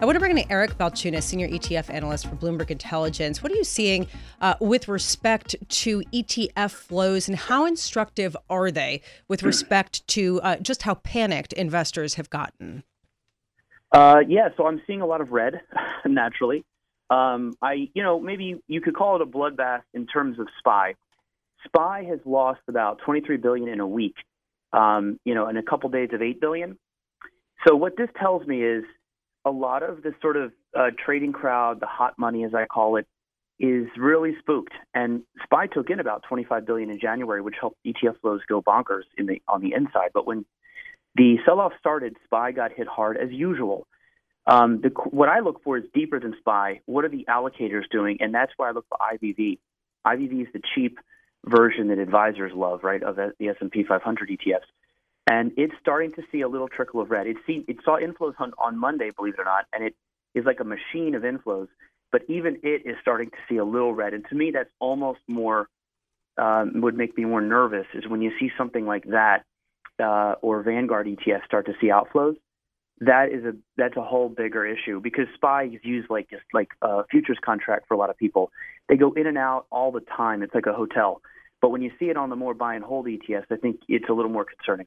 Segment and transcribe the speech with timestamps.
[0.00, 3.44] I want to bring in Eric Balchunas, senior ETF analyst for Bloomberg Intelligence.
[3.44, 4.08] What are you seeing
[4.40, 10.56] uh, with respect to ETF flows, and how instructive are they with respect to uh,
[10.56, 12.82] just how panicked investors have gotten?
[13.92, 15.60] Uh, yeah, so I'm seeing a lot of red,
[16.04, 16.64] naturally.
[17.08, 20.94] Um, I, you know, maybe you could call it a bloodbath in terms of SPY.
[21.66, 24.16] SPY has lost about 23 billion in a week.
[24.72, 26.76] Um, you know, in a couple days of 8 billion.
[27.64, 28.82] So what this tells me is
[29.44, 32.96] a lot of the sort of uh, trading crowd, the hot money as I call
[32.96, 33.06] it,
[33.58, 34.72] is really spooked.
[34.94, 39.02] And SPY took in about 25 billion in January, which helped ETF flows go bonkers
[39.16, 40.10] in the on the inside.
[40.12, 40.44] But when
[41.14, 43.86] the sell-off started, SPY got hit hard as usual.
[44.46, 46.80] Um, the, what I look for is deeper than SPY.
[46.86, 48.18] What are the allocators doing?
[48.20, 49.58] And that's why I look for IVV.
[50.06, 50.98] IVV is the cheap
[51.44, 54.66] version that advisors love, right, of the S&P 500 ETFs
[55.26, 57.26] and it's starting to see a little trickle of red.
[57.26, 59.94] It it saw inflows on, on Monday, believe it or not, and it
[60.34, 61.68] is like a machine of inflows.
[62.12, 65.20] But even it is starting to see a little red, and to me, that's almost
[65.26, 65.68] more
[66.36, 67.86] um, would make me more nervous.
[67.94, 69.44] Is when you see something like that
[70.00, 72.36] uh, or Vanguard ETFs start to see outflows.
[73.00, 76.68] That is a that's a whole bigger issue because SPY is used like just like
[76.80, 78.52] a futures contract for a lot of people.
[78.88, 80.42] They go in and out all the time.
[80.42, 81.20] It's like a hotel.
[81.60, 84.08] But when you see it on the more buy and hold ETFs, I think it's
[84.08, 84.86] a little more concerning.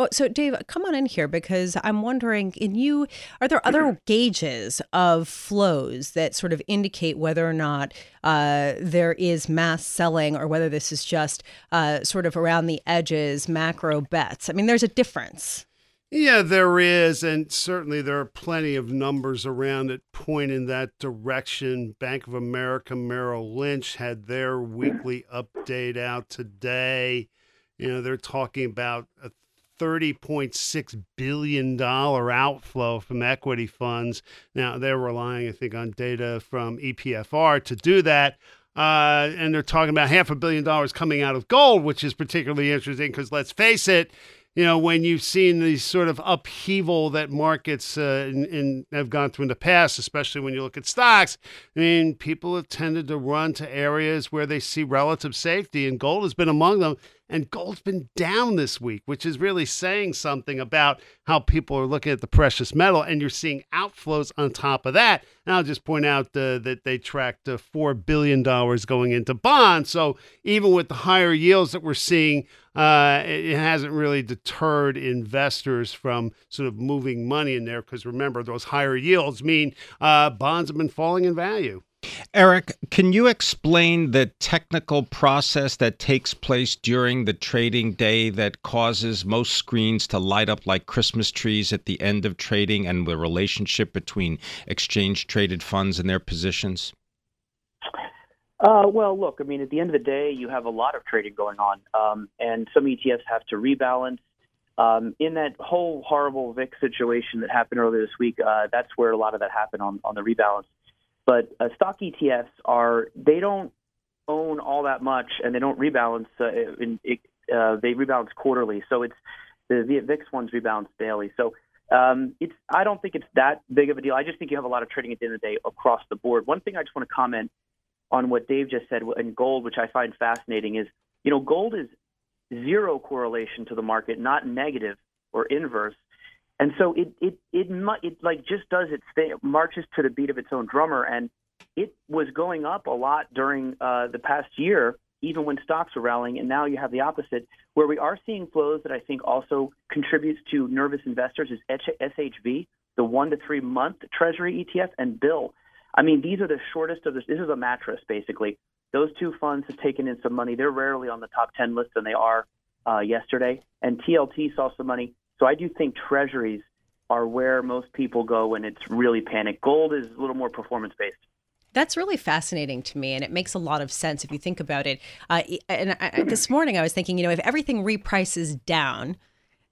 [0.00, 3.08] Oh, so Dave, come on in here because I'm wondering, in you,
[3.40, 9.14] are there other gauges of flows that sort of indicate whether or not uh, there
[9.14, 11.42] is mass selling or whether this is just
[11.72, 14.48] uh, sort of around the edges macro bets?
[14.48, 15.66] I mean, there's a difference.
[16.12, 20.90] Yeah, there is, and certainly there are plenty of numbers around that point in that
[21.00, 21.96] direction.
[21.98, 27.28] Bank of America Merrill Lynch had their weekly update out today.
[27.76, 29.30] You know, they're talking about a
[29.78, 34.22] $30.6 billion outflow from equity funds.
[34.54, 38.38] Now, they're relying, I think, on data from EPFR to do that.
[38.76, 42.14] Uh, and they're talking about half a billion dollars coming out of gold, which is
[42.14, 44.12] particularly interesting because let's face it,
[44.58, 49.08] you know, when you've seen these sort of upheaval that markets uh, in, in, have
[49.08, 51.38] gone through in the past, especially when you look at stocks,
[51.76, 56.00] I mean, people have tended to run to areas where they see relative safety, and
[56.00, 56.96] gold has been among them.
[57.28, 61.86] And gold's been down this week, which is really saying something about how people are
[61.86, 63.02] looking at the precious metal.
[63.02, 65.24] And you're seeing outflows on top of that.
[65.44, 69.90] And I'll just point out uh, that they tracked uh, $4 billion going into bonds.
[69.90, 75.92] So even with the higher yields that we're seeing, uh, it hasn't really deterred investors
[75.92, 80.70] from sort of moving money in there because remember, those higher yields mean uh, bonds
[80.70, 81.82] have been falling in value.
[82.32, 88.62] Eric, can you explain the technical process that takes place during the trading day that
[88.62, 93.06] causes most screens to light up like Christmas trees at the end of trading and
[93.06, 96.92] the relationship between exchange traded funds and their positions?
[98.60, 100.94] Uh, well, look, I mean, at the end of the day, you have a lot
[100.94, 104.18] of trading going on, um, and some ETFs have to rebalance.
[104.76, 109.10] Um, in that whole horrible VIX situation that happened earlier this week, uh, that's where
[109.10, 110.64] a lot of that happened on, on the rebalance.
[111.28, 113.70] But uh, stock ETFs are they don't
[114.28, 116.24] own all that much, and they don't rebalance.
[116.40, 116.98] Uh, in,
[117.54, 119.14] uh, they rebalance quarterly, so it's
[119.68, 121.30] the, the VIX ones rebalance daily.
[121.36, 121.52] So
[121.94, 124.14] um, it's I don't think it's that big of a deal.
[124.14, 125.58] I just think you have a lot of trading at the end of the day
[125.66, 126.46] across the board.
[126.46, 127.50] One thing I just want to comment
[128.10, 130.86] on what Dave just said in gold, which I find fascinating, is
[131.24, 131.88] you know gold is
[132.50, 134.96] zero correlation to the market, not negative
[135.34, 135.94] or inverse.
[136.60, 137.68] And so it it it
[138.02, 141.30] it like just does its thing, marches to the beat of its own drummer, and
[141.76, 146.02] it was going up a lot during uh, the past year, even when stocks were
[146.02, 146.38] rallying.
[146.38, 149.70] And now you have the opposite, where we are seeing flows that I think also
[149.90, 152.66] contributes to nervous investors is SHV,
[152.96, 155.54] the one to three month Treasury ETF, and BIL.
[155.94, 157.24] I mean, these are the shortest of this.
[157.28, 158.58] This is a mattress, basically.
[158.92, 160.54] Those two funds have taken in some money.
[160.54, 162.46] They're rarely on the top 10 list, and they are
[162.86, 163.62] uh, yesterday.
[163.82, 165.14] And TLT saw some money.
[165.38, 166.62] So I do think treasuries
[167.10, 169.60] are where most people go when it's really panic.
[169.60, 171.16] Gold is a little more performance based.
[171.74, 174.58] That's really fascinating to me, and it makes a lot of sense if you think
[174.58, 175.00] about it.
[175.30, 179.16] Uh, and I, this morning, I was thinking, you know, if everything reprices down,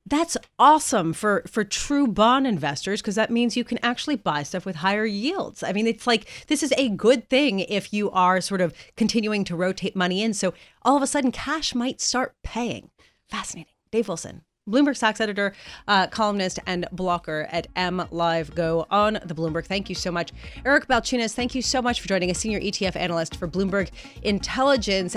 [0.08, 4.64] That's awesome for for true bond investors because that means you can actually buy stuff
[4.64, 5.64] with higher yields.
[5.64, 9.42] I mean, it's like this is a good thing if you are sort of continuing
[9.44, 10.32] to rotate money in.
[10.32, 12.90] So all of a sudden, cash might start paying.
[13.28, 13.72] Fascinating.
[13.90, 15.52] Dave Wilson, Bloomberg stocks editor,
[15.86, 19.64] uh, columnist, and blocker at M Live Go on the Bloomberg.
[19.64, 20.32] Thank you so much.
[20.64, 23.90] Eric Balchunas, thank you so much for joining us, senior ETF analyst for Bloomberg
[24.24, 25.16] Intelligence.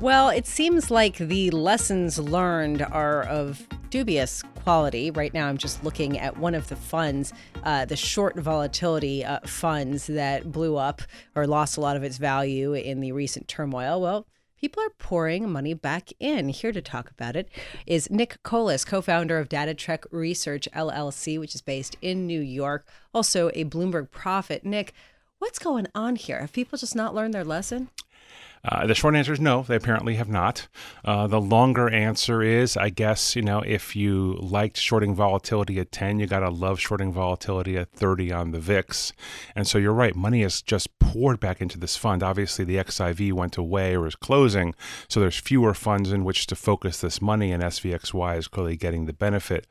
[0.00, 5.10] Well, it seems like the lessons learned are of dubious quality.
[5.10, 7.32] Right now, I'm just looking at one of the funds,
[7.62, 11.02] uh, the short volatility uh, funds that blew up
[11.34, 14.00] or lost a lot of its value in the recent turmoil.
[14.00, 14.26] Well,
[14.60, 16.48] people are pouring money back in.
[16.48, 17.48] Here to talk about it
[17.86, 22.86] is Nick Colas, co founder of DataTrek Research LLC, which is based in New York,
[23.14, 24.64] also a Bloomberg prophet.
[24.64, 24.92] Nick,
[25.38, 26.40] what's going on here?
[26.40, 27.90] Have people just not learned their lesson?
[28.64, 30.68] Uh, the short answer is no, they apparently have not.
[31.04, 35.92] Uh, the longer answer is, I guess, you know, if you liked shorting volatility at
[35.92, 39.12] 10, you got to love shorting volatility at 30 on the VIX.
[39.54, 42.22] And so you're right, money has just poured back into this fund.
[42.22, 44.74] Obviously, the XIV went away or is closing,
[45.08, 49.06] so there's fewer funds in which to focus this money, and SVXY is clearly getting
[49.06, 49.66] the benefit.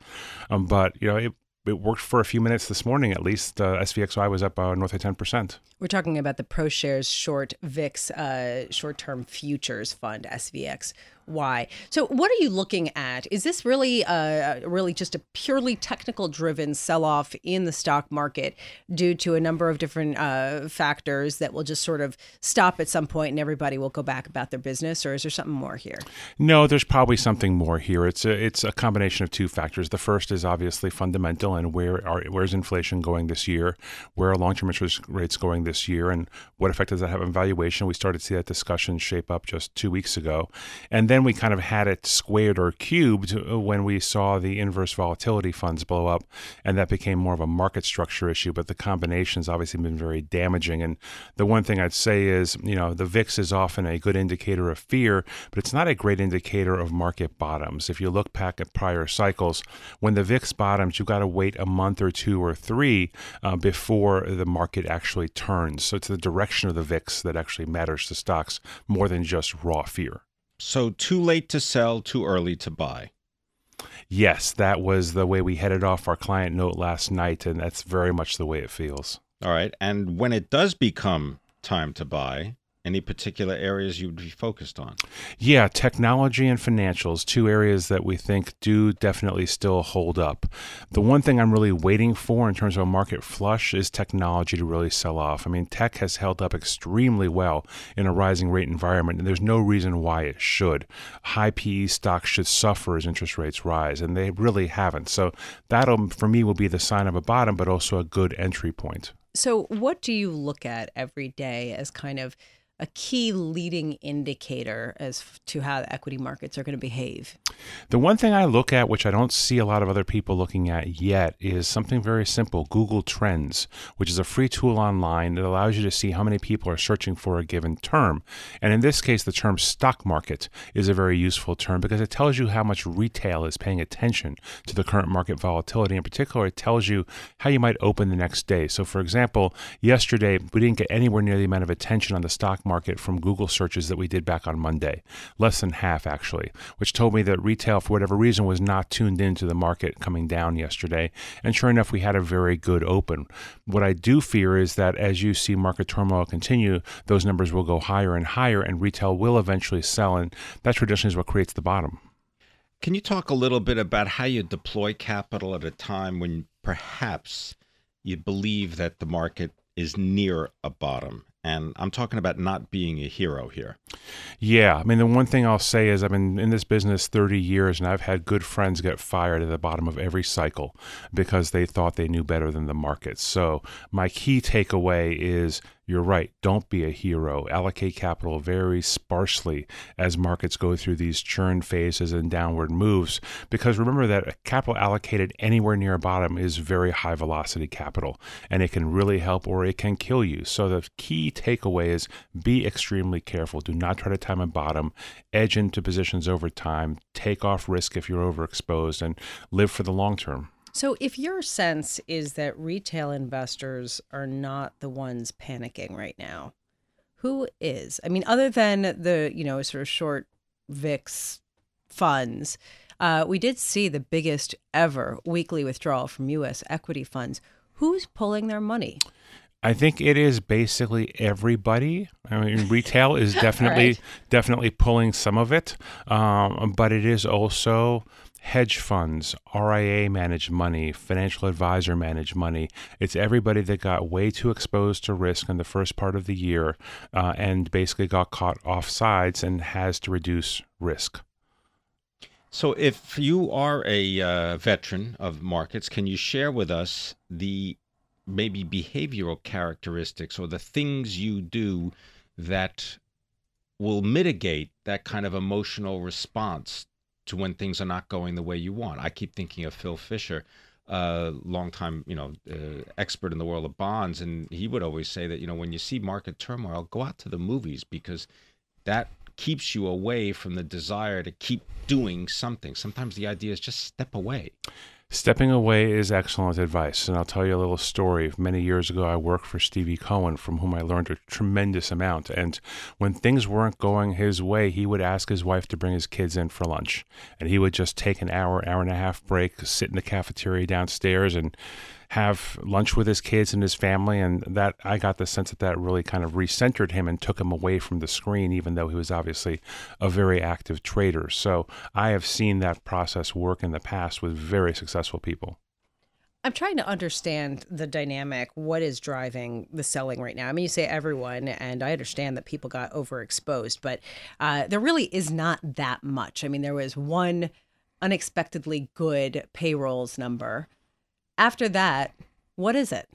[0.50, 1.32] Um, but, you know, it,
[1.68, 3.60] it worked for a few minutes this morning at least.
[3.60, 5.58] Uh, SVXY was up uh, north of 10%.
[5.78, 10.92] We're talking about the ProShares Short VIX uh, Short Term Futures Fund, SVX
[11.28, 11.68] why.
[11.90, 13.26] So, what are you looking at?
[13.30, 18.10] Is this really, uh, really just a purely technical driven sell off in the stock
[18.10, 18.56] market
[18.92, 22.88] due to a number of different uh, factors that will just sort of stop at
[22.88, 25.76] some point and everybody will go back about their business, or is there something more
[25.76, 25.98] here?
[26.38, 28.06] No, there's probably something more here.
[28.06, 29.88] It's a it's a combination of two factors.
[29.88, 33.76] The first is obviously fundamental, and where are where's inflation going this year?
[34.14, 37.20] Where are long term interest rates going this year, and what effect does that have
[37.20, 37.86] on valuation?
[37.86, 40.48] We started to see that discussion shape up just two weeks ago,
[40.90, 44.38] and then then we kind of had it squared or cubed uh, when we saw
[44.38, 46.22] the inverse volatility funds blow up,
[46.64, 48.52] and that became more of a market structure issue.
[48.52, 50.80] But the combination's obviously been very damaging.
[50.80, 50.96] And
[51.34, 54.70] the one thing I'd say is, you know, the VIX is often a good indicator
[54.70, 57.90] of fear, but it's not a great indicator of market bottoms.
[57.90, 59.64] If you look back at prior cycles,
[59.98, 63.10] when the VIX bottoms, you've got to wait a month or two or three
[63.42, 65.82] uh, before the market actually turns.
[65.82, 69.64] So it's the direction of the VIX that actually matters to stocks more than just
[69.64, 70.22] raw fear.
[70.58, 73.10] So, too late to sell, too early to buy.
[74.08, 77.82] Yes, that was the way we headed off our client note last night, and that's
[77.82, 79.20] very much the way it feels.
[79.42, 79.72] All right.
[79.80, 82.56] And when it does become time to buy,
[82.88, 84.96] any particular areas you'd be focused on?
[85.38, 90.46] Yeah, technology and financials, two areas that we think do definitely still hold up.
[90.90, 94.56] The one thing I'm really waiting for in terms of a market flush is technology
[94.56, 95.46] to really sell off.
[95.46, 99.42] I mean, tech has held up extremely well in a rising rate environment, and there's
[99.42, 100.86] no reason why it should.
[101.22, 105.10] High PE stocks should suffer as interest rates rise, and they really haven't.
[105.10, 105.32] So
[105.68, 108.72] that'll, for me, will be the sign of a bottom, but also a good entry
[108.72, 109.12] point.
[109.34, 112.36] So, what do you look at every day as kind of
[112.80, 117.36] a key leading indicator as to how the equity markets are going to behave?
[117.90, 120.36] The one thing I look at, which I don't see a lot of other people
[120.36, 123.66] looking at yet, is something very simple Google Trends,
[123.96, 126.76] which is a free tool online that allows you to see how many people are
[126.76, 128.22] searching for a given term.
[128.62, 132.10] And in this case, the term stock market is a very useful term because it
[132.10, 135.96] tells you how much retail is paying attention to the current market volatility.
[135.96, 137.06] In particular, it tells you
[137.38, 138.68] how you might open the next day.
[138.68, 142.28] So, for example, yesterday we didn't get anywhere near the amount of attention on the
[142.28, 142.67] stock market
[142.98, 145.02] from Google searches that we did back on Monday,
[145.38, 149.20] less than half actually, which told me that retail, for whatever reason, was not tuned
[149.20, 151.10] into the market coming down yesterday.
[151.42, 153.26] And sure enough, we had a very good open.
[153.66, 157.64] What I do fear is that as you see market turmoil continue, those numbers will
[157.64, 160.16] go higher and higher, and retail will eventually sell.
[160.16, 161.98] And that traditionally is what creates the bottom.
[162.80, 166.46] Can you talk a little bit about how you deploy capital at a time when
[166.62, 167.56] perhaps
[168.04, 171.24] you believe that the market is near a bottom?
[171.48, 173.78] And I'm talking about not being a hero here.
[174.38, 174.76] Yeah.
[174.76, 177.80] I mean, the one thing I'll say is I've been in this business 30 years
[177.80, 180.76] and I've had good friends get fired at the bottom of every cycle
[181.14, 183.18] because they thought they knew better than the market.
[183.18, 186.30] So, my key takeaway is you're right.
[186.42, 187.48] Don't be a hero.
[187.48, 189.66] Allocate capital very sparsely
[189.96, 193.22] as markets go through these churn phases and downward moves.
[193.48, 198.62] Because remember that capital allocated anywhere near a bottom is very high velocity capital and
[198.62, 200.44] it can really help or it can kill you.
[200.44, 202.06] So the key takeaway is
[202.44, 203.60] be extremely careful.
[203.60, 204.92] Do not try to time a bottom,
[205.32, 209.18] edge into positions over time, take off risk if you're overexposed, and
[209.50, 210.50] live for the long term.
[210.78, 216.52] So, if your sense is that retail investors are not the ones panicking right now,
[217.16, 217.98] who is?
[218.04, 220.28] I mean, other than the, you know, sort of short
[220.68, 221.40] VIX
[221.88, 222.58] funds,
[223.00, 226.62] uh, we did see the biggest ever weekly withdrawal from U.S.
[226.70, 227.40] equity funds.
[227.72, 229.00] Who's pulling their money?
[229.64, 232.08] I think it is basically everybody.
[232.30, 234.00] I mean, retail is definitely right.
[234.30, 238.04] definitely pulling some of it, um, but it is also
[238.40, 242.68] hedge funds, RIA managed money, financial advisor managed money.
[242.98, 246.34] It's everybody that got way too exposed to risk in the first part of the
[246.34, 246.76] year
[247.12, 251.20] uh, and basically got caught off sides and has to reduce risk.
[252.50, 257.76] So, if you are a uh, veteran of markets, can you share with us the
[258.26, 261.92] maybe behavioral characteristics or the things you do
[262.36, 262.98] that
[263.78, 266.86] will mitigate that kind of emotional response
[267.28, 269.00] to when things are not going the way you want.
[269.00, 270.44] I keep thinking of Phil Fisher,
[270.88, 274.82] a uh, longtime, you know, uh, expert in the world of bonds, and he would
[274.82, 277.84] always say that you know when you see market turmoil, go out to the movies
[277.84, 278.26] because
[278.84, 282.74] that keeps you away from the desire to keep doing something.
[282.74, 284.50] Sometimes the idea is just step away.
[285.10, 287.08] Stepping away is excellent advice.
[287.08, 288.30] And I'll tell you a little story.
[288.36, 292.28] Many years ago, I worked for Stevie Cohen, from whom I learned a tremendous amount.
[292.28, 292.60] And
[292.98, 296.36] when things weren't going his way, he would ask his wife to bring his kids
[296.36, 297.06] in for lunch.
[297.40, 300.02] And he would just take an hour, hour and a half break, sit in the
[300.02, 301.56] cafeteria downstairs, and
[302.08, 304.18] have lunch with his kids and his family.
[304.18, 307.40] And that I got the sense that that really kind of recentered him and took
[307.40, 309.60] him away from the screen, even though he was obviously
[310.00, 311.28] a very active trader.
[311.28, 315.58] So I have seen that process work in the past with very successful people.
[316.44, 318.50] I'm trying to understand the dynamic.
[318.54, 320.48] What is driving the selling right now?
[320.48, 324.00] I mean, you say everyone, and I understand that people got overexposed, but
[324.38, 326.44] uh, there really is not that much.
[326.44, 327.50] I mean, there was one
[328.00, 330.68] unexpectedly good payrolls number
[331.38, 332.12] after that,
[332.56, 333.08] what is it?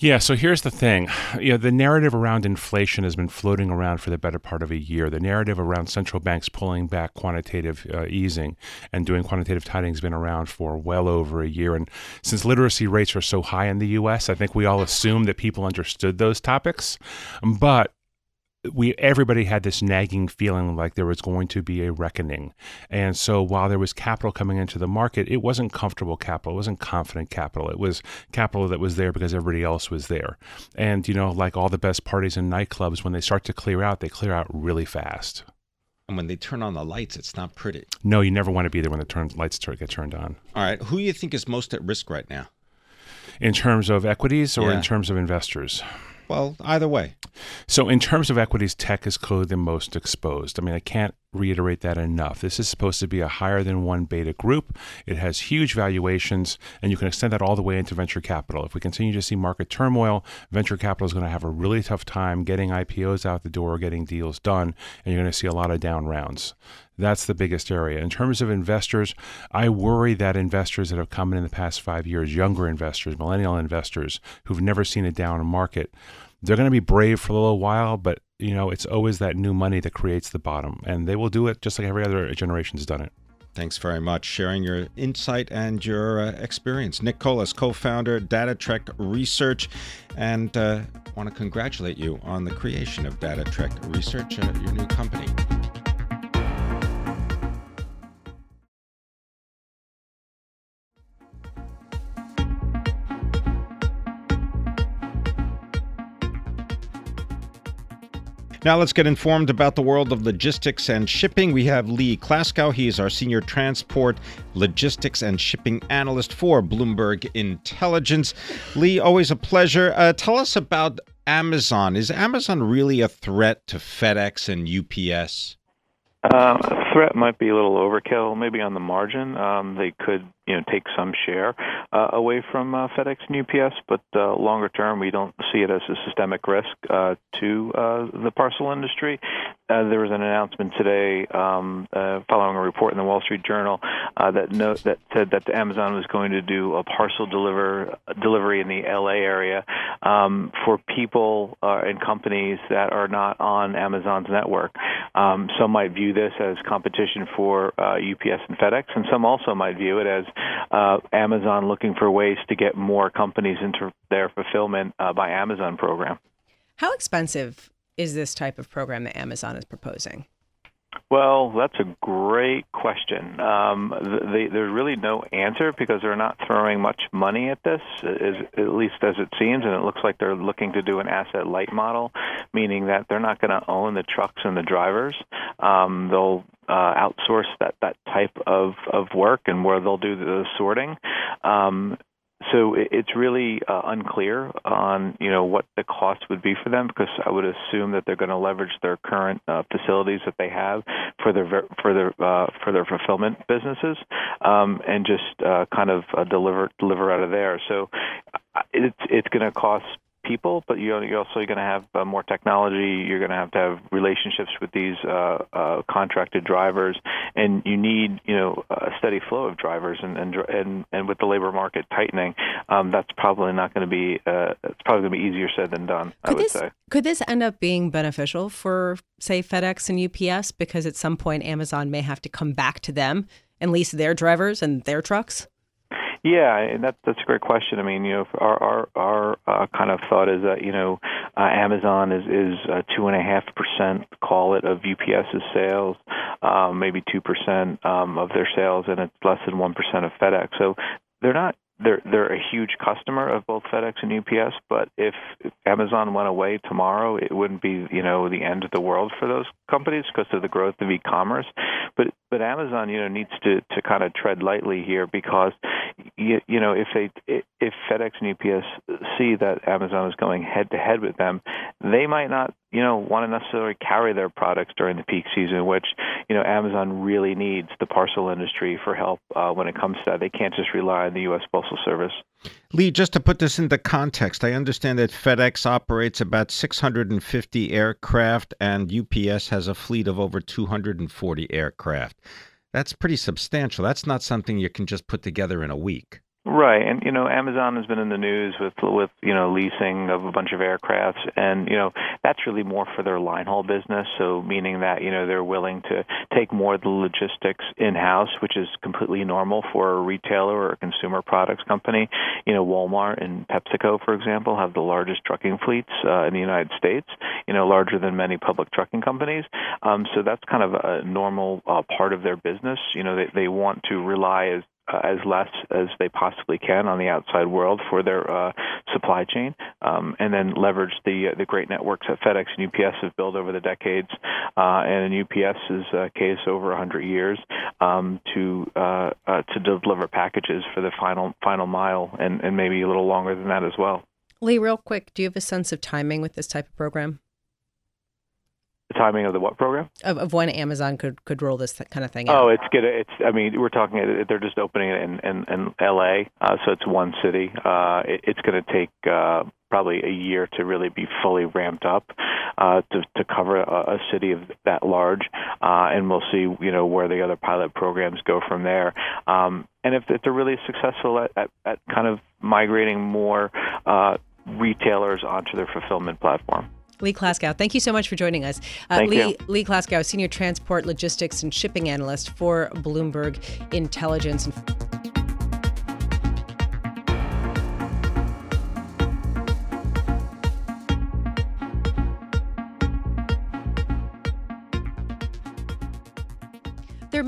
[0.00, 1.08] Yeah, so here's the thing.
[1.40, 4.70] You know, the narrative around inflation has been floating around for the better part of
[4.70, 5.10] a year.
[5.10, 8.56] The narrative around central banks pulling back quantitative uh, easing
[8.92, 11.74] and doing quantitative tightening has been around for well over a year.
[11.74, 11.90] And
[12.22, 15.36] since literacy rates are so high in the US, I think we all assumed that
[15.36, 16.96] people understood those topics.
[17.42, 17.92] But
[18.72, 22.54] we everybody had this nagging feeling like there was going to be a reckoning.
[22.90, 26.56] And so while there was capital coming into the market, it wasn't comfortable capital, it
[26.56, 27.68] wasn't confident capital.
[27.68, 30.38] It was capital that was there because everybody else was there.
[30.74, 33.82] And you know, like all the best parties and nightclubs when they start to clear
[33.82, 35.44] out, they clear out really fast.
[36.08, 37.84] And when they turn on the lights, it's not pretty.
[38.02, 40.36] No, you never want to be there when the turn, lights get turned on.
[40.54, 42.48] All right, who do you think is most at risk right now?
[43.40, 44.76] In terms of equities or yeah.
[44.76, 45.82] in terms of investors?
[46.26, 47.16] Well, either way.
[47.66, 50.58] So, in terms of equities, tech is clearly the most exposed.
[50.58, 52.40] I mean, I can't reiterate that enough.
[52.40, 54.78] This is supposed to be a higher than one beta group.
[55.06, 58.64] It has huge valuations, and you can extend that all the way into venture capital.
[58.64, 61.82] If we continue to see market turmoil, venture capital is going to have a really
[61.82, 65.46] tough time getting IPOs out the door, getting deals done, and you're going to see
[65.46, 66.54] a lot of down rounds.
[66.96, 68.00] That's the biggest area.
[68.00, 69.14] In terms of investors,
[69.52, 73.18] I worry that investors that have come in in the past five years, younger investors,
[73.18, 75.94] millennial investors who've never seen a down market,
[76.42, 79.36] they're going to be brave for a little while, but you know it's always that
[79.36, 82.32] new money that creates the bottom, and they will do it just like every other
[82.34, 83.12] generation's done it.
[83.54, 87.02] Thanks very much sharing your insight and your uh, experience.
[87.02, 89.68] Nick Colas, co-founder DataTrek Research,
[90.16, 90.82] and uh,
[91.16, 95.26] want to congratulate you on the creation of DataTrek Research, uh, your new company.
[108.64, 111.52] Now let's get informed about the world of logistics and shipping.
[111.52, 112.72] We have Lee Klaskow.
[112.72, 114.18] He is our senior transport,
[114.54, 118.34] logistics, and shipping analyst for Bloomberg Intelligence.
[118.74, 119.92] Lee, always a pleasure.
[119.96, 121.94] Uh, tell us about Amazon.
[121.94, 125.56] Is Amazon really a threat to FedEx and UPS?
[126.24, 126.58] Uh,
[126.92, 129.36] threat might be a little overkill, maybe on the margin.
[129.36, 131.54] Um, they could you know take some share
[131.92, 135.70] uh, away from uh, FedEx and UPS, but uh, longer term we don't see it
[135.70, 139.20] as a systemic risk uh, to uh, the parcel industry.
[139.70, 143.42] Uh, there was an announcement today um, uh, following a report in the Wall Street
[143.44, 143.78] Journal
[144.16, 144.48] uh, that
[144.84, 149.20] that said that Amazon was going to do a parcel deliver delivery in the LA
[149.20, 149.66] area
[150.02, 154.74] um, for people uh, and companies that are not on Amazon's network.
[155.14, 159.54] Um, some might view this as competition for uh, UPS and FedEx, and some also
[159.54, 160.24] might view it as
[160.70, 165.76] uh, Amazon looking for ways to get more companies into their fulfillment uh, by Amazon
[165.76, 166.18] program.
[166.76, 170.26] How expensive is this type of program that Amazon is proposing?
[171.10, 173.40] Well, that's a great question.
[173.40, 173.94] Um,
[174.32, 178.96] they, there's really no answer because they're not throwing much money at this, at least
[179.02, 182.12] as it seems, and it looks like they're looking to do an asset light model,
[182.52, 185.14] meaning that they're not going to own the trucks and the drivers.
[185.58, 190.44] Um, they'll uh, outsource that that type of of work and where they'll do the
[190.56, 190.96] sorting.
[191.42, 191.98] Um,
[192.52, 196.86] so it's really uh, unclear on you know what the cost would be for them
[196.86, 200.48] because I would assume that they're going to leverage their current uh, facilities that they
[200.48, 200.82] have
[201.22, 203.96] for their for their uh, for their fulfillment businesses
[204.40, 207.60] um, and just uh, kind of uh, deliver deliver out of there.
[207.68, 207.90] So
[208.54, 209.86] uh, it's it's going to cost
[210.24, 213.04] people, but you're, you're also going to have uh, more technology.
[213.06, 216.98] You're going to have to have relationships with these uh, uh, contracted drivers,
[217.34, 219.98] and you need you know a steady flow of drivers.
[220.02, 222.34] And and and, and with the labor market tightening,
[222.68, 225.70] um, that's probably not going to be uh, it's probably going to be easier said
[225.70, 226.12] than done.
[226.24, 226.70] Could I would this, say.
[226.90, 231.44] Could this end up being beneficial for say FedEx and UPS because at some point
[231.44, 233.26] Amazon may have to come back to them
[233.60, 235.46] and lease their drivers and their trucks?
[236.24, 237.78] Yeah, and that that's a great question.
[237.78, 240.98] I mean, you know, our our our uh, kind of thought is that you know,
[241.36, 242.58] uh, Amazon is is
[242.96, 245.96] two and a half percent, call it, of UPS's sales,
[246.42, 250.12] um, maybe two percent um, of their sales, and it's less than one percent of
[250.20, 250.48] FedEx.
[250.58, 250.74] So
[251.22, 254.54] they're not they're they're a huge customer of both FedEx and UPS.
[254.68, 255.14] But if,
[255.64, 259.28] Amazon went away tomorrow, it wouldn't be you know the end of the world for
[259.28, 261.46] those companies because of the growth of e-commerce.
[261.96, 265.52] But but Amazon you know needs to to kind of tread lightly here because
[266.16, 267.10] you, you know if they
[267.60, 268.66] if FedEx and UPS
[269.16, 271.40] see that Amazon is going head to head with them,
[271.80, 275.66] they might not you know want to necessarily carry their products during the peak season,
[275.66, 275.86] which
[276.28, 280.02] you know Amazon really needs the parcel industry for help uh, when it comes to
[280.06, 280.20] that.
[280.20, 281.42] They can't just rely on the U.S.
[281.52, 282.12] Postal Service.
[282.72, 288.54] Lee, just to put this into context, I understand that FedEx operates about 650 aircraft
[288.60, 292.20] and UPS has a fleet of over 240 aircraft.
[292.72, 293.84] That's pretty substantial.
[293.84, 296.20] That's not something you can just put together in a week.
[296.50, 300.08] Right, and you know, Amazon has been in the news with with you know leasing
[300.08, 301.92] of a bunch of aircrafts, and you know
[302.24, 304.06] that's really more for their line haul business.
[304.16, 308.30] So meaning that you know they're willing to take more of the logistics in house,
[308.40, 312.08] which is completely normal for a retailer or a consumer products company.
[312.46, 316.40] You know, Walmart and PepsiCo, for example, have the largest trucking fleets uh, in the
[316.40, 317.08] United States.
[317.46, 319.44] You know, larger than many public trucking companies.
[319.82, 322.78] Um, so that's kind of a normal uh, part of their business.
[322.94, 326.86] You know, they they want to rely as uh, as less as they possibly can
[326.86, 328.52] on the outside world for their uh,
[328.92, 332.96] supply chain, um, and then leverage the uh, the great networks that FedEx and UPS
[333.02, 334.08] have built over the decades,
[334.56, 337.38] uh, and in UPS's uh, case over 100 years,
[337.80, 343.06] um, to to deliver packages for the final final mile, and, and maybe a little
[343.06, 344.02] longer than that as well.
[344.40, 347.20] Lee, real quick, do you have a sense of timing with this type of program?
[348.88, 349.90] The timing of the what program?
[350.02, 352.44] Of, of when Amazon could could roll this kind of thing out?
[352.44, 352.84] Oh, it's good.
[352.84, 353.10] It's.
[353.24, 354.24] I mean, we're talking.
[354.28, 356.30] They're just opening it in in, in L.A.
[356.40, 357.52] Uh, so it's one city.
[357.64, 358.90] Uh, it, it's going to take.
[359.06, 362.10] Uh, probably a year to really be fully ramped up
[362.56, 365.28] uh, to, to cover a, a city of that large,
[365.60, 368.94] uh, and we'll see, you know, where the other pilot programs go from there.
[369.26, 373.50] Um, and if, if they're really successful at, at, at kind of migrating more
[373.86, 376.70] uh, retailers onto their fulfillment platform.
[377.00, 378.60] Lee Klaskow, thank you so much for joining us.
[378.90, 379.36] Uh, Lee, you.
[379.46, 383.38] Lee Klaskow, Senior Transport, Logistics, and Shipping Analyst for Bloomberg
[383.72, 384.48] Intelligence.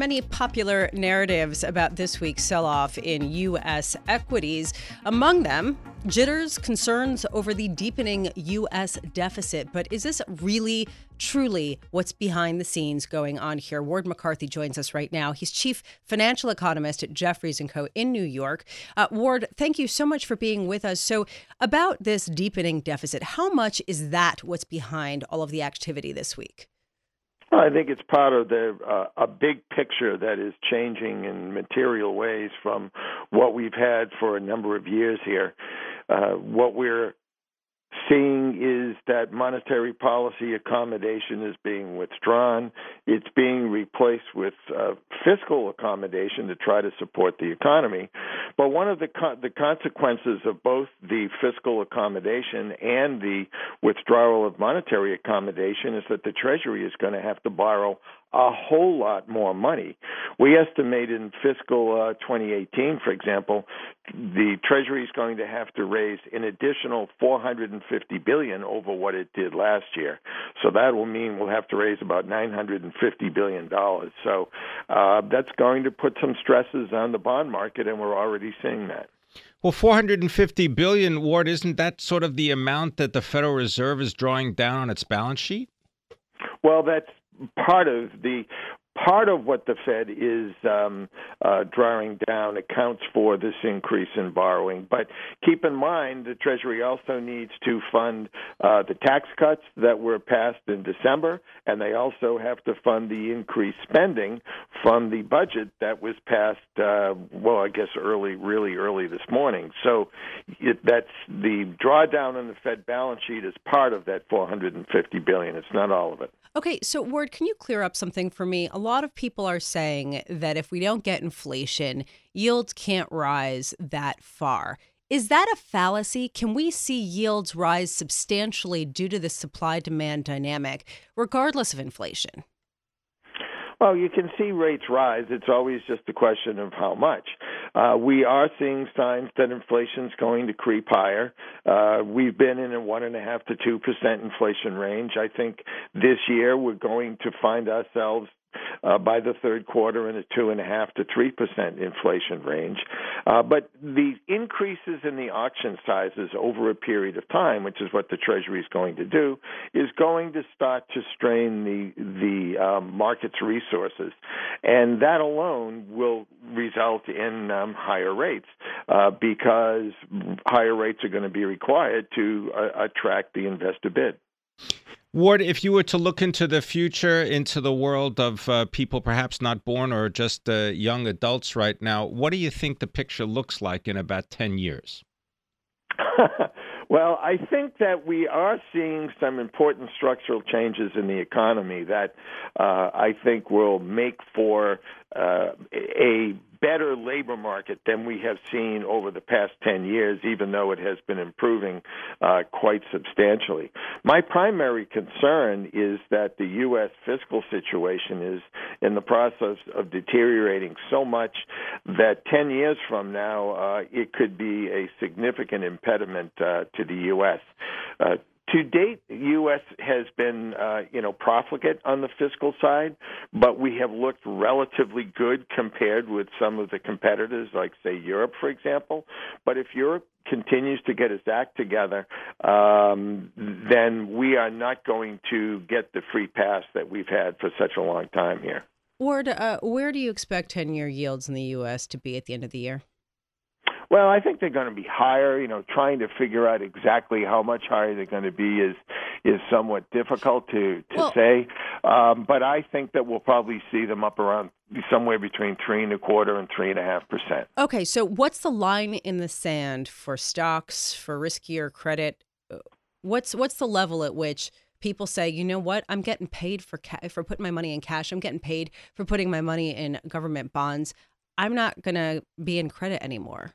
[0.00, 3.96] Many popular narratives about this week's sell off in U.S.
[4.08, 4.72] equities.
[5.04, 8.98] Among them, jitters, concerns over the deepening U.S.
[9.12, 9.68] deficit.
[9.74, 13.82] But is this really, truly what's behind the scenes going on here?
[13.82, 15.32] Ward McCarthy joins us right now.
[15.32, 17.86] He's chief financial economist at Jefferies & Co.
[17.94, 18.64] in New York.
[18.96, 20.98] Uh, Ward, thank you so much for being with us.
[20.98, 21.26] So,
[21.60, 26.38] about this deepening deficit, how much is that what's behind all of the activity this
[26.38, 26.70] week?
[27.52, 32.14] I think it's part of the uh, a big picture that is changing in material
[32.14, 32.92] ways from
[33.30, 35.54] what we've had for a number of years here.
[36.08, 37.14] Uh, what we're
[38.09, 42.72] seeing is that monetary policy accommodation is being withdrawn.
[43.07, 48.09] It's being replaced with uh, fiscal accommodation to try to support the economy.
[48.57, 53.44] But one of the co- the consequences of both the fiscal accommodation and the
[53.83, 57.98] withdrawal of monetary accommodation is that the Treasury is going to have to borrow
[58.33, 59.96] a whole lot more money.
[60.40, 63.66] We estimate in fiscal uh, 2018, for example,
[64.14, 69.29] the Treasury is going to have to raise an additional 450 billion over what it
[69.35, 70.18] did last year.
[70.62, 74.12] So that will mean we'll have to raise about 950 billion dollars.
[74.24, 74.48] So
[74.88, 78.88] uh, that's going to put some stresses on the bond market, and we're already seeing
[78.88, 79.11] that.
[79.62, 84.14] Well, 450 billion, Ward, isn't that sort of the amount that the Federal Reserve is
[84.14, 85.68] drawing down on its balance sheet?
[86.62, 87.11] Well, that's
[87.57, 88.44] part of the
[88.94, 91.09] part of what the Fed is um,
[91.42, 94.87] uh, drawing down accounts for this increase in borrowing.
[94.90, 95.07] But
[95.44, 98.29] keep in mind, the Treasury also needs to fund
[98.62, 103.11] uh, the tax cuts that were passed in December, and they also have to fund
[103.11, 104.40] the increased spending
[104.83, 106.59] from the budget that was passed.
[106.76, 109.70] Uh, well, I guess early, really early this morning.
[109.85, 110.09] So
[110.61, 115.57] it, that's the drawdown on the Fed balance sheet is part of that 450 billion.
[115.57, 116.33] It's not all of it.
[116.57, 118.68] Okay, so Ward, can you clear up something for me?
[118.72, 123.74] A lot of people are saying that if we don't get inflation, yields can't rise
[123.78, 124.78] that far.
[125.08, 126.28] Is that a fallacy?
[126.28, 132.44] Can we see yields rise substantially due to the supply demand dynamic, regardless of inflation?
[133.80, 135.24] Well, you can see rates rise.
[135.30, 137.26] It's always just a question of how much.
[137.74, 141.32] Uh, we are seeing signs that inflation is going to creep higher.
[141.64, 145.12] Uh, we've been in a one and a half to two percent inflation range.
[145.16, 145.60] I think
[145.94, 148.28] this year we're going to find ourselves
[148.82, 152.42] uh, by the third quarter in a two and a half to three percent inflation
[152.44, 152.78] range.
[153.26, 157.88] Uh, but the increases in the auction sizes over a period of time, which is
[157.92, 159.38] what the Treasury is going to do,
[159.74, 164.12] is going to start to strain the the um, market's resources,
[164.62, 168.46] and that alone will result in um, higher rates
[168.88, 169.92] uh, because
[170.46, 174.16] higher rates are going to be required to uh, attract the investor bid.
[175.12, 179.01] Ward, if you were to look into the future, into the world of uh, people
[179.01, 182.87] perhaps not born or just uh, young adults right now, what do you think the
[182.87, 185.03] picture looks like in about 10 years?
[186.88, 192.14] well, I think that we are seeing some important structural changes in the economy that
[192.61, 194.79] uh, I think will make for
[195.16, 200.53] uh, a better labor market than we have seen over the past 10 years, even
[200.53, 201.83] though it has been improving
[202.20, 203.70] uh, quite substantially.
[204.05, 206.90] My primary concern is that the U.S.
[207.05, 208.42] fiscal situation is
[208.83, 211.37] in the process of deteriorating so much
[211.87, 216.94] that 10 years from now, uh, it could be a significant impediment uh, to the
[217.07, 217.40] U.S.
[218.52, 219.60] To date, the U.S.
[219.78, 222.96] has been, uh, you know, profligate on the fiscal side,
[223.32, 228.32] but we have looked relatively good compared with some of the competitors, like say Europe,
[228.40, 229.06] for example.
[229.44, 232.08] But if Europe continues to get its act together,
[232.42, 237.50] um, then we are not going to get the free pass that we've had for
[237.58, 238.64] such a long time here.
[238.98, 241.86] Ward, uh, where do you expect 10 year yields in the U.S.
[241.86, 242.82] to be at the end of the year?
[243.90, 245.40] Well, I think they're going to be higher.
[245.40, 248.76] You know, trying to figure out exactly how much higher they're going to be is
[249.24, 251.48] is somewhat difficult to to well, say.
[251.83, 254.50] Um, but I think that we'll probably see them up around
[254.90, 257.48] somewhere between three and a quarter and three and a half percent.
[257.59, 262.22] Okay, so what's the line in the sand for stocks for riskier credit?
[263.03, 264.50] What's what's the level at which
[264.81, 267.81] people say, you know what, I'm getting paid for ca- for putting my money in
[267.81, 268.12] cash.
[268.12, 270.94] I'm getting paid for putting my money in government bonds.
[271.38, 273.55] I'm not going to be in credit anymore.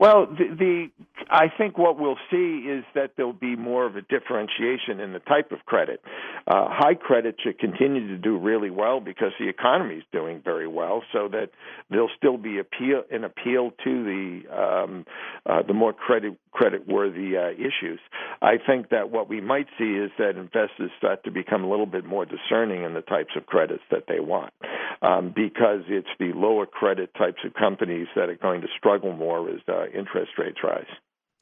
[0.00, 0.86] Well, the, the
[1.28, 5.18] I think what we'll see is that there'll be more of a differentiation in the
[5.18, 6.00] type of credit.
[6.48, 10.66] Uh, high credit should continue to do really well because the economy is doing very
[10.66, 11.50] well, so that
[11.90, 15.04] there'll still be appeal an appeal to the um,
[15.44, 18.00] uh, the more credit credit worthy uh, issues.
[18.40, 21.86] I think that what we might see is that investors start to become a little
[21.86, 24.54] bit more discerning in the types of credits that they want,
[25.02, 29.48] um, because it's the lower credit types of companies that are going to struggle more
[29.48, 30.84] as uh, interest rates rise.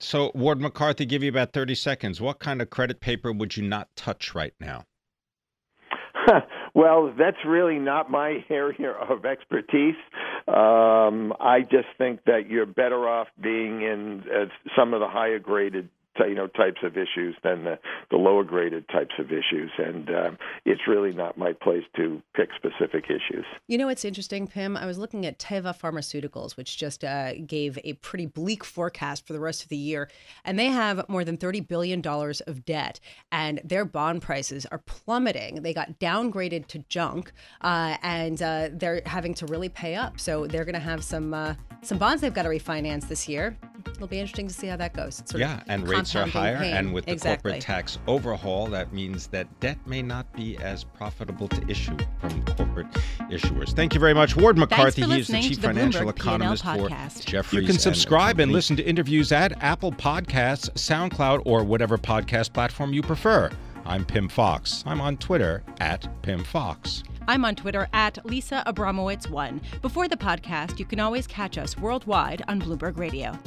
[0.01, 2.21] So, Ward McCarthy, give you about 30 seconds.
[2.21, 4.85] What kind of credit paper would you not touch right now?
[6.75, 9.97] well, that's really not my area of expertise.
[10.47, 15.39] Um, I just think that you're better off being in uh, some of the higher
[15.39, 15.89] graded
[16.27, 17.79] you know types of issues than the,
[18.11, 22.51] the lower graded types of issues, and um, it's really not my place to pick
[22.57, 23.45] specific issues.
[23.67, 24.77] You know, it's interesting, Pim.
[24.77, 29.33] I was looking at Teva Pharmaceuticals, which just uh, gave a pretty bleak forecast for
[29.33, 30.11] the rest of the year,
[30.45, 33.01] and they have more than thirty billion dollars of debt,
[33.33, 35.63] and their bond prices are plummeting.
[35.63, 40.21] They got downgraded to junk, uh, and uh, they're having to really pay up.
[40.21, 43.57] So they're going to have some uh, some bonds they've got to refinance this year.
[43.87, 45.23] It'll be interesting to see how that goes.
[45.35, 46.75] yeah, and rates rates are higher, pain.
[46.75, 47.51] and with the exactly.
[47.51, 52.43] corporate tax overhaul, that means that debt may not be as profitable to issue from
[52.45, 52.87] corporate
[53.31, 53.75] issuers.
[53.75, 55.03] Thank you very much, Ward McCarthy.
[55.03, 57.25] He is the chief the financial Bloomberg P&L economist for podcast.
[57.25, 57.63] Jefferies.
[57.63, 58.53] You can subscribe and Company.
[58.55, 63.51] listen to interviews at Apple Podcasts, SoundCloud, or whatever podcast platform you prefer.
[63.85, 64.85] I'm Pim Fox.
[64.87, 67.03] I'm on Twitter at Pim Fox.
[67.27, 69.83] I'm on Twitter at Lisa Abramowicz1.
[69.83, 73.39] Before the podcast, you can always catch us worldwide on Bloomberg Radio.